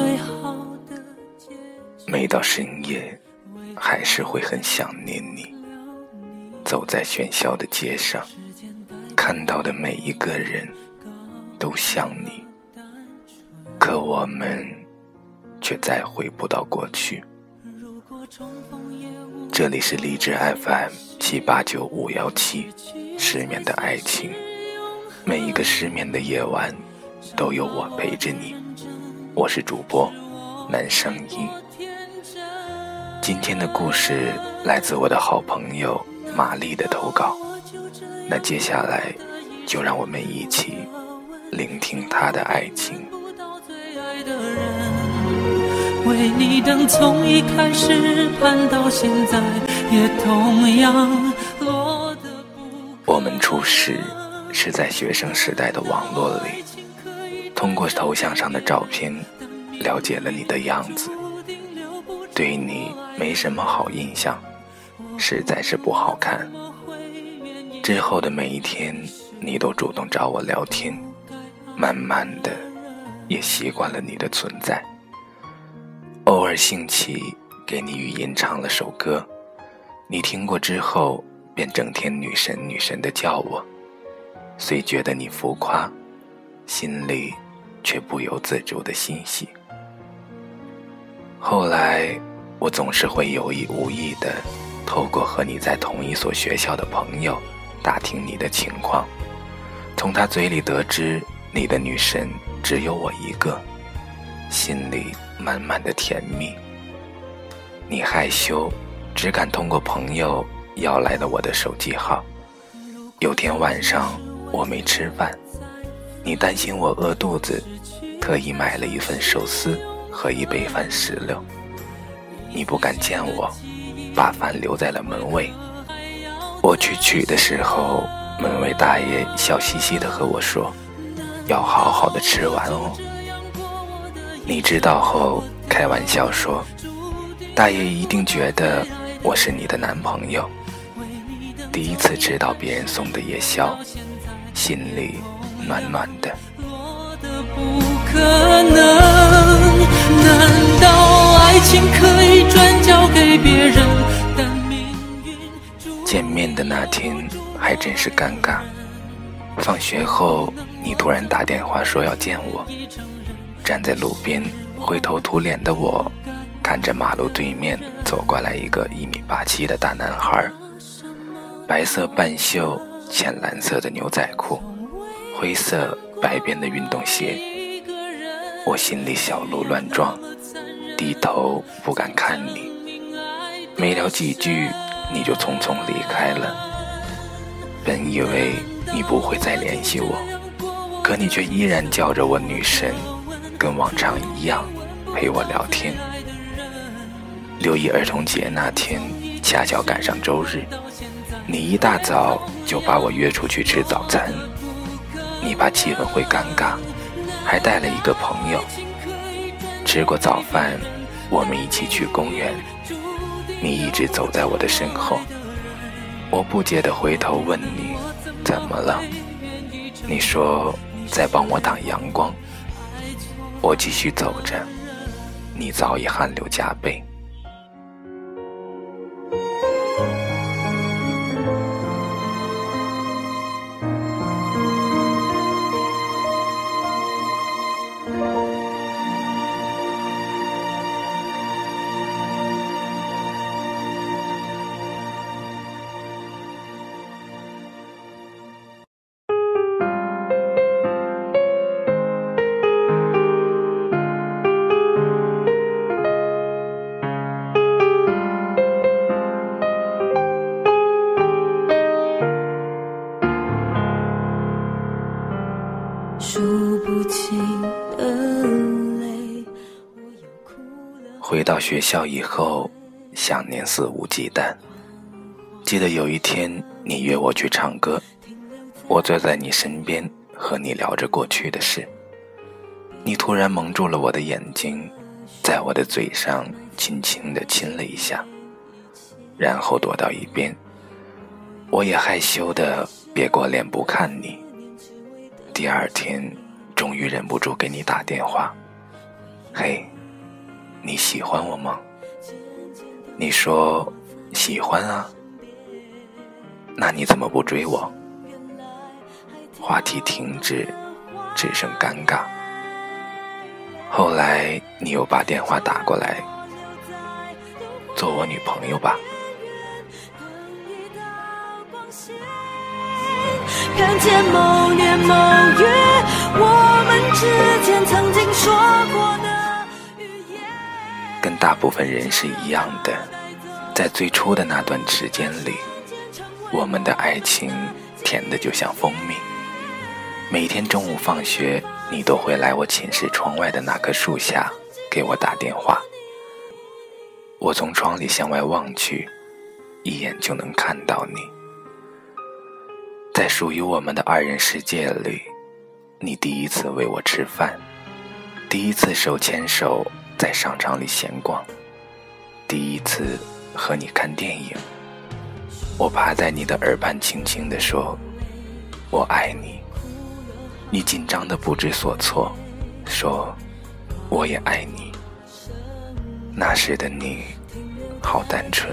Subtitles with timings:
[0.00, 0.54] 最好
[0.88, 0.96] 的
[1.36, 2.10] 结局。
[2.10, 3.20] 每到深夜，
[3.76, 5.54] 还是会很想念你。
[6.64, 8.24] 走在喧嚣的街上，
[9.14, 10.66] 看到的每一个人
[11.58, 12.42] 都像你，
[13.78, 14.66] 可我们
[15.60, 17.22] 却再回不到过去。
[19.52, 22.68] 这里是荔枝 FM 七八九五幺七，
[23.18, 24.30] 失眠的爱情。
[25.26, 26.74] 每一个失眠的夜晚，
[27.36, 28.56] 都有我陪着你。
[29.34, 30.12] 我是主播
[30.68, 31.48] 南声音。
[33.22, 34.32] 今天的故事
[34.64, 36.00] 来自我的好朋友
[36.34, 37.36] 玛丽的投稿。
[38.28, 39.14] 那接下来，
[39.66, 40.78] 就让我们一起
[41.50, 43.06] 聆听她的爱情。
[46.06, 49.40] 为你等从一开始盼到现在，
[49.90, 52.28] 也同样落得
[53.04, 54.00] 不我们初识
[54.52, 56.64] 是在学生时代的网络里，
[57.60, 59.14] 通过头像上的照片，
[59.80, 61.10] 了解了你的样子。
[62.34, 64.42] 对你没什么好印象，
[65.18, 66.50] 实在是不好看。
[67.82, 68.96] 之后的每一天，
[69.40, 70.98] 你都主动找我聊天，
[71.76, 72.50] 慢慢的，
[73.28, 74.82] 也习惯了你的存在。
[76.24, 79.22] 偶尔兴起，给你语音唱了首歌，
[80.08, 81.22] 你听过之后，
[81.54, 83.62] 便整天女神女神的叫我。
[84.56, 85.90] 虽觉得你浮夸，
[86.64, 87.34] 心里
[87.82, 89.48] 却不由自主的欣喜。
[91.38, 92.18] 后来，
[92.58, 94.34] 我总是会有意无意的，
[94.86, 97.40] 透过和你在同一所学校的朋友，
[97.82, 99.06] 打听你的情况。
[99.96, 101.20] 从他嘴里得知
[101.52, 102.28] 你的女神
[102.62, 103.60] 只有我一个，
[104.50, 105.06] 心里
[105.38, 106.54] 满满的甜蜜。
[107.88, 108.70] 你害羞，
[109.14, 112.24] 只敢通过朋友要来了我的手机号。
[113.18, 114.18] 有天晚上
[114.52, 115.36] 我没吃饭，
[116.22, 117.62] 你担心我饿肚子，
[118.20, 119.78] 特意买了一份寿司
[120.10, 121.42] 和一杯饭石榴。
[122.52, 123.50] 你不敢见我，
[124.14, 125.50] 把饭留在了门卫。
[126.62, 128.04] 我去取的时候，
[128.38, 130.72] 门卫大爷笑嘻嘻地和我说
[131.48, 132.92] ：“要好好的吃完哦。”
[134.44, 136.64] 你知道后开玩笑说
[137.54, 138.86] ：“大爷一定觉得
[139.22, 140.48] 我是你的男朋友。”
[141.72, 143.78] 第一次吃到别人送的夜宵，
[144.54, 145.20] 心里
[145.70, 146.34] 暖暖的。
[146.58, 148.74] 落得不可能。
[150.24, 150.50] 难
[150.80, 153.86] 道爱情可以转交给别人？
[154.36, 154.88] 但命
[155.24, 155.32] 运
[155.78, 158.58] 注见面的那天还真是尴尬。
[159.58, 162.66] 放学后，你突然打电话说要见我。
[163.62, 164.42] 站在路边
[164.76, 166.10] 灰头土脸的我，
[166.64, 170.50] 看着马路对面走过来一个一米八七的大男孩，
[171.68, 174.60] 白色半袖、浅蓝色的牛仔裤，
[175.40, 177.40] 灰色白边的运动鞋。
[178.66, 180.18] 我心里小鹿乱撞，
[180.98, 182.70] 低头不敢看你。
[183.74, 184.68] 没聊几句，
[185.10, 186.54] 你就匆匆离开了。
[187.82, 188.52] 本以为
[188.92, 190.14] 你不会再联系我，
[191.02, 192.94] 可你却依然叫着我女神，
[193.58, 194.62] 跟往常一样
[195.14, 195.94] 陪我聊天。
[197.60, 199.00] 六一儿童节那天，
[199.42, 200.66] 恰巧赶上周日，
[201.46, 204.30] 你一大早就把我约出去吃早餐。
[205.42, 206.74] 你怕气氛会尴尬，
[207.44, 208.62] 还带了一个朋友。
[209.84, 210.78] 吃过早饭，
[211.30, 212.54] 我们一起去公园。
[213.62, 215.18] 你一直走在我的身后，
[216.30, 217.96] 我不解地回头问你
[218.44, 219.02] 怎么了。
[220.06, 220.74] 你说
[221.08, 222.32] 在帮我挡阳光。
[223.60, 224.64] 我继续走着，
[225.54, 227.02] 你早已汗流浃背。
[271.50, 272.70] 到学校以后，
[273.12, 274.54] 想念肆无忌惮。
[275.64, 276.48] 记得有一天，
[276.84, 278.00] 你约我去唱歌，
[278.86, 281.84] 我坐在你身边，和你聊着过去的事。
[283.02, 284.88] 你突然蒙住了我的眼睛，
[285.42, 288.24] 在我的嘴上轻轻地亲了一下，
[289.36, 290.54] 然后躲到一边。
[291.68, 294.38] 我也害羞地别过脸不看你。
[295.52, 296.32] 第二天，
[296.76, 298.54] 终于忍不住给你打电话，
[299.52, 299.84] 嘿，
[300.82, 301.78] 你喜欢我吗？
[303.16, 303.92] 你说
[304.32, 305.06] 喜欢啊，
[306.74, 307.92] 那你怎么不追我？
[309.60, 310.66] 话题停止，
[311.34, 312.20] 只剩尴尬。
[313.90, 316.22] 后来你又把电话打过来，
[317.94, 318.96] 做我女朋友吧。
[323.76, 325.14] 看见某年某
[325.58, 325.66] 月，
[326.36, 326.44] 我
[326.86, 327.20] 们之
[327.66, 328.54] 间曾经说
[328.92, 329.29] 过的。
[331.40, 332.94] 大部分人是一样的，
[333.74, 335.54] 在最初的那段时间里，
[336.52, 337.50] 我们的爱情
[338.04, 339.14] 甜的就像蜂蜜。
[340.30, 344.52] 每天中午放学，你都会来我寝室窗外的那棵树下
[344.90, 345.80] 给我打电话。
[347.38, 349.08] 我从窗里向外望去，
[349.82, 351.20] 一眼就能看到你。
[353.14, 355.22] 在属于我们的二人世界里，
[355.98, 357.58] 你第一次喂我吃饭，
[358.50, 359.90] 第一次手牵手
[360.20, 361.42] 在商场里闲逛，
[362.46, 363.18] 第一次
[363.54, 364.54] 和你看电影。
[365.78, 367.98] 我趴在你的耳畔轻轻地说
[368.92, 369.60] ：“我爱你。”
[370.70, 372.36] 你紧张的不知所措，
[372.84, 373.34] 说
[374.10, 374.92] ：“我也爱你。”
[376.36, 377.22] 那时的你，
[378.02, 378.70] 好单纯。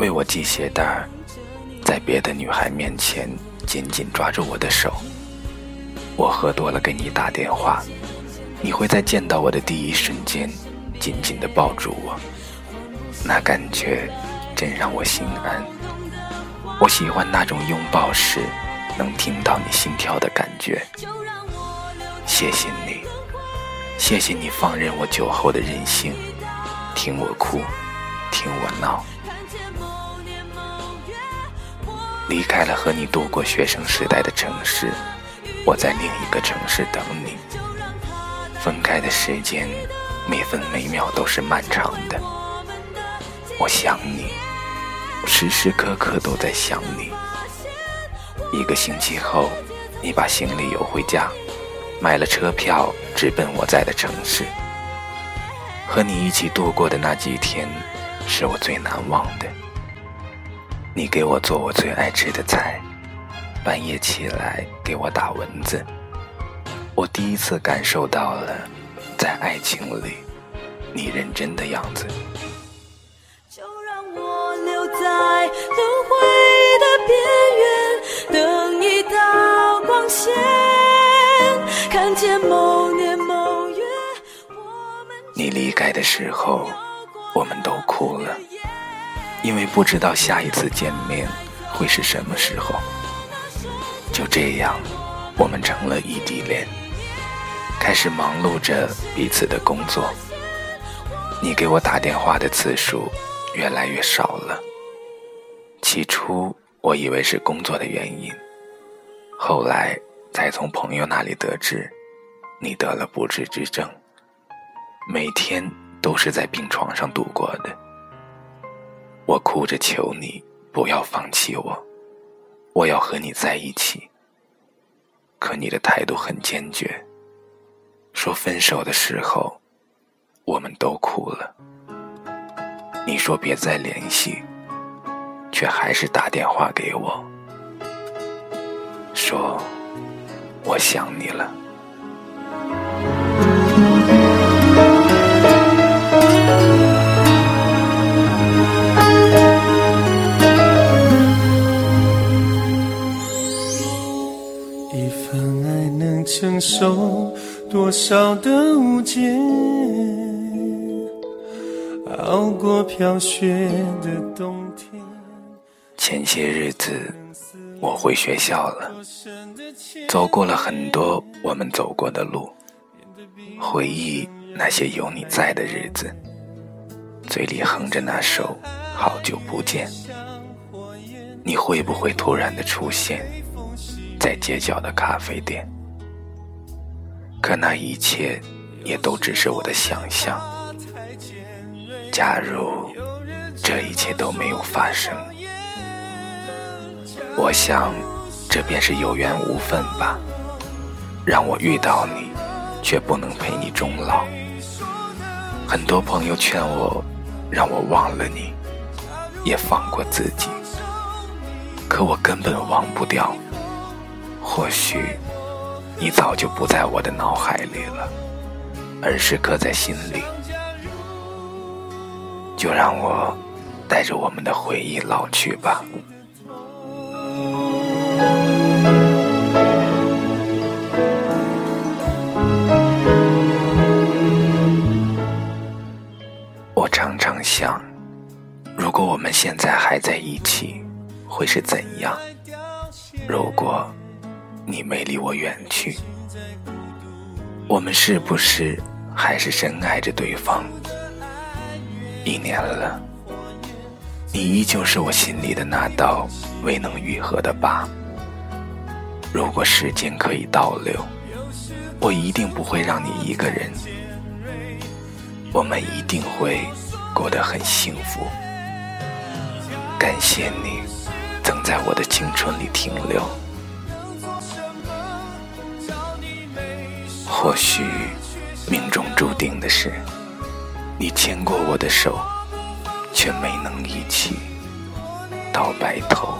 [0.00, 1.06] 为我系鞋带，
[1.84, 3.28] 在别的女孩面前
[3.66, 4.90] 紧紧抓住我的手。
[6.16, 7.82] 我喝多了给你打电话，
[8.62, 10.50] 你会在见到我的第一瞬间
[10.98, 12.18] 紧紧地抱住我，
[13.26, 14.10] 那感觉
[14.56, 15.62] 真让我心安。
[16.80, 18.40] 我喜欢那种拥抱时
[18.96, 20.80] 能听到你心跳的感觉。
[22.24, 23.02] 谢谢你，
[23.98, 26.14] 谢谢你放任我酒后的任性，
[26.94, 27.60] 听我哭，
[28.32, 29.04] 听我闹。
[32.30, 34.92] 离开了和你度过学生时代的城市，
[35.66, 37.36] 我在另一个城市等你。
[38.60, 39.68] 分开的时间，
[40.28, 42.20] 每分每秒都是漫长的。
[43.58, 44.26] 我想你，
[45.26, 47.10] 时时刻刻都在想你。
[48.56, 49.50] 一个星期后，
[50.00, 51.28] 你把行李邮回家。
[52.00, 54.44] 买了车票，直奔我在的城市。
[55.88, 57.68] 和你一起度过的那几天，
[58.28, 59.46] 是我最难忘的。
[60.92, 62.80] 你给我做我最爱吃的菜，
[63.64, 65.84] 半夜起来给我打蚊子。
[66.96, 68.68] 我第一次感受到了，
[69.16, 70.16] 在爱情里，
[70.92, 72.06] 你认真的样子。
[73.48, 75.78] 就让我留在轮
[76.08, 76.16] 回
[76.80, 77.10] 的边
[77.60, 80.34] 缘，等一道光线。
[81.88, 83.84] 看见某年某月，
[85.34, 86.68] 你离开的时候，
[87.32, 88.36] 我们都哭了，
[89.42, 91.28] 因为不知道下一次见面
[91.72, 92.74] 会是什么时候。
[94.12, 94.78] 就这样，
[95.36, 96.66] 我们成了异地恋，
[97.78, 100.12] 开始忙碌着彼此的工作。
[101.42, 103.10] 你给我打电话的次数
[103.54, 104.60] 越来越少了。
[105.82, 108.32] 起初我以为是工作的原因，
[109.38, 109.98] 后来。
[110.32, 111.90] 才从朋友那里得知，
[112.60, 113.84] 你得了不治之症，
[115.12, 115.68] 每天
[116.00, 117.76] 都是在病床上度过的。
[119.26, 121.86] 我哭着求你不要放弃我，
[122.72, 124.08] 我要和你在一起。
[125.38, 127.04] 可你的态度很坚决，
[128.12, 129.60] 说分手的时候，
[130.44, 131.54] 我们都哭了。
[133.06, 134.42] 你说别再联系，
[135.50, 137.24] 却还是打电话给我，
[139.14, 139.60] 说。
[140.62, 141.50] 我想你了。
[158.10, 159.20] 少的误解？
[162.18, 163.70] 熬过飘雪
[164.02, 165.00] 的冬天。
[165.96, 166.90] 前些日子。
[167.80, 168.90] 我回学校了，
[170.08, 172.50] 走过了很多我们走过的路，
[173.60, 176.12] 回忆那些有你在的日子，
[177.28, 178.58] 嘴里哼着那首
[178.92, 179.86] 《好久不见》。
[181.44, 183.24] 你会不会突然的出现
[184.18, 185.64] 在街角的咖啡店？
[187.40, 188.40] 可那一切
[188.84, 190.40] 也都只是我的想象。
[192.12, 192.90] 假如
[193.62, 195.14] 这一切都没有发生。
[197.36, 197.94] 我想，
[198.48, 200.18] 这便是有缘无分吧。
[201.24, 202.30] 让我遇到你，
[202.82, 204.24] 却不能陪你终老。
[205.66, 207.02] 很多朋友劝我，
[207.50, 208.52] 让我忘了你，
[209.44, 210.48] 也放过自己。
[211.88, 213.32] 可我根本忘不掉。
[214.42, 215.18] 或许
[216.00, 218.10] 你早就不在我的脑海里了，
[219.02, 220.22] 而是刻在心里。
[222.56, 223.36] 就让我
[223.86, 225.84] 带着我们的回忆老去吧。
[236.74, 237.78] 我常常想，
[238.74, 240.82] 如果我们现在还在一起，
[241.28, 242.16] 会是怎样？
[243.28, 243.86] 如果
[244.70, 245.96] 你没离我远去，
[247.66, 248.80] 我们是不是
[249.16, 250.64] 还是深爱着对方？
[252.24, 253.00] 一年了，
[254.32, 256.28] 你依旧是我心里的那道
[256.62, 257.88] 未能愈合的疤。
[259.32, 261.04] 如果时间可以倒流，
[261.98, 263.72] 我一定不会让你一个人，
[265.52, 266.60] 我们一定会
[267.12, 268.20] 过得很幸福。
[269.98, 270.80] 感谢你
[271.42, 273.20] 曾在我的青春里停留。
[277.42, 277.82] 或许
[278.70, 279.94] 命中注定的是。
[280.98, 282.20] 你牵过我的手，
[283.14, 284.36] 却没能一起
[285.50, 286.36] 到白头。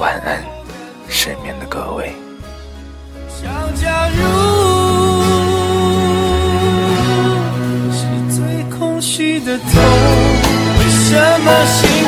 [0.00, 0.42] 晚安，
[1.06, 2.14] 失眠的各位。
[3.28, 4.22] 想假如
[7.92, 9.68] 是最空虚的痛，
[10.78, 12.03] 为什么幸